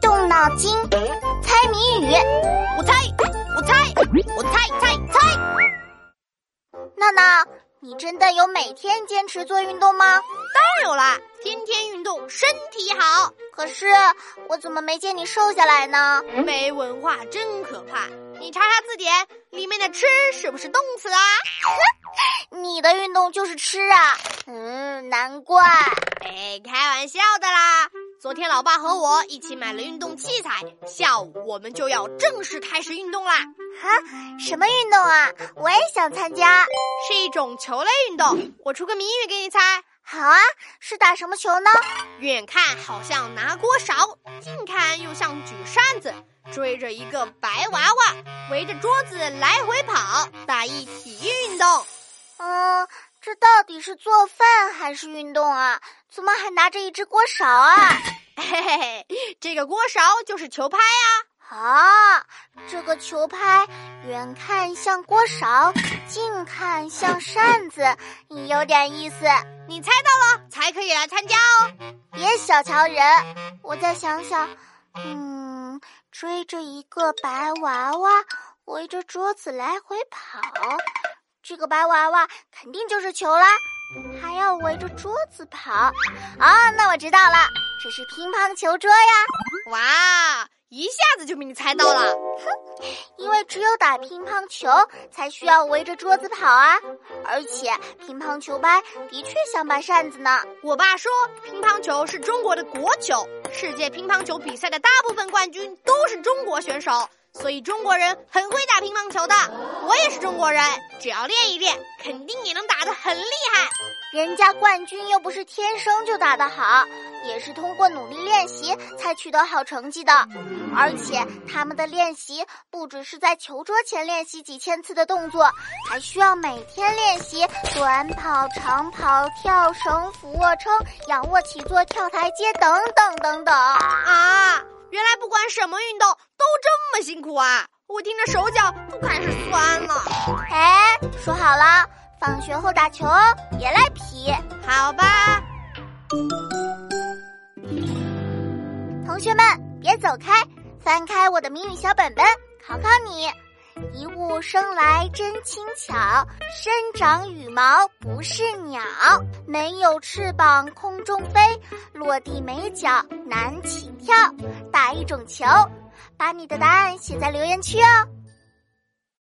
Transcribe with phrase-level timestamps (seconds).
[0.00, 0.72] 动脑筋，
[1.42, 2.14] 猜谜语。
[2.78, 2.94] 我猜，
[3.56, 3.92] 我猜，
[4.36, 5.36] 我猜猜猜。
[6.96, 7.44] 闹闹，
[7.80, 10.04] 你真的有每天坚持做运动吗？
[10.54, 13.32] 当然有啦，天天运动身体好。
[13.52, 13.88] 可是
[14.48, 16.22] 我怎么没见你瘦下来呢？
[16.46, 18.06] 没文化真可怕。
[18.38, 19.12] 你查查字典，
[19.50, 21.20] 里面的“吃”是不是动词啊？
[22.56, 24.16] 你的运动就是吃啊。
[24.46, 25.66] 嗯，难怪。
[26.20, 27.90] 哎，开玩笑的啦。
[28.20, 33.32] 昨天老爸和我一起买了运动器材，下午我们就要正式开始运动啦！
[33.36, 33.88] 啊，
[34.38, 35.32] 什么运动啊？
[35.56, 36.66] 我也想参加。
[37.08, 38.52] 是一种球类运动。
[38.62, 39.82] 我出个谜语给你猜。
[40.02, 40.36] 好啊，
[40.80, 41.70] 是打什么球呢？
[42.18, 46.12] 远看好像拿锅勺，近看又像举扇子，
[46.52, 48.16] 追着一个白娃娃，
[48.50, 51.86] 围着桌子来回跑，打一体育运动。
[52.36, 52.86] 嗯。
[53.20, 55.80] 这到底是做饭还是运动啊？
[56.08, 57.76] 怎么还拿着一只锅勺啊？
[58.36, 59.06] 嘿 嘿嘿，
[59.38, 61.54] 这个锅勺就是球拍啊！
[61.56, 62.26] 啊，
[62.66, 63.66] 这个球拍
[64.06, 65.72] 远看像锅勺，
[66.08, 67.82] 近看像扇子，
[68.48, 69.26] 有点意思。
[69.68, 71.92] 你猜到了才可以来参加哦！
[72.12, 73.04] 别小瞧人，
[73.62, 74.48] 我再想想。
[74.94, 75.78] 嗯，
[76.10, 78.10] 追着一个白娃娃，
[78.64, 80.40] 围着桌子来回跑。
[81.42, 83.46] 这个白娃娃肯定就是球啦，
[84.20, 85.72] 还要围着桌子跑
[86.38, 86.70] 啊！
[86.76, 87.48] 那我知道了，
[87.82, 89.72] 这是乒乓球桌呀！
[89.72, 92.12] 哇，一下子就被你猜到了。
[92.12, 92.84] 哼，
[93.16, 94.68] 因为只有打乒乓球
[95.10, 96.78] 才需要围着桌子跑啊，
[97.24, 97.70] 而且
[98.06, 100.42] 乒乓球拍的确像把扇子呢。
[100.62, 101.10] 我爸说，
[101.42, 107.08] 乒乓球是中国的国球，世界乒乓球比赛的大部分冠军都是中国选手。
[107.40, 109.34] 所以中国人很会打乒乓球的，
[109.86, 110.62] 我也是中国人，
[111.00, 113.68] 只要练一练，肯定也能打得很厉害。
[114.12, 116.84] 人家冠军又不是天生就打得好，
[117.24, 120.12] 也是通过努力练习才取得好成绩的。
[120.76, 125.50] 而且他们的练习不只是在球桌前练习几千次的动作，
[125.88, 130.72] 还需要每天练习短跑、长跑、跳绳、俯卧撑、
[131.08, 134.62] 仰卧起坐、跳台阶等等等等啊。
[134.90, 137.66] 原来不管什么运动都这么辛苦啊！
[137.86, 139.94] 我听着手脚都开始酸了。
[140.48, 141.86] 哎，说好了，
[142.18, 143.20] 放学后打球哦，
[143.58, 144.32] 别赖皮。
[144.66, 145.42] 好吧。
[149.04, 149.44] 同学们，
[149.82, 150.32] 别走开，
[150.80, 152.24] 翻开我的谜语小本本，
[152.66, 153.30] 考考你。
[153.92, 158.80] 一物生来真轻巧，身长羽毛不是鸟，
[159.46, 161.40] 没有翅膀空中飞，
[161.92, 164.14] 落地没脚难起跳，
[164.72, 165.44] 打一种球，
[166.16, 168.19] 把你的答案写在留言区哦。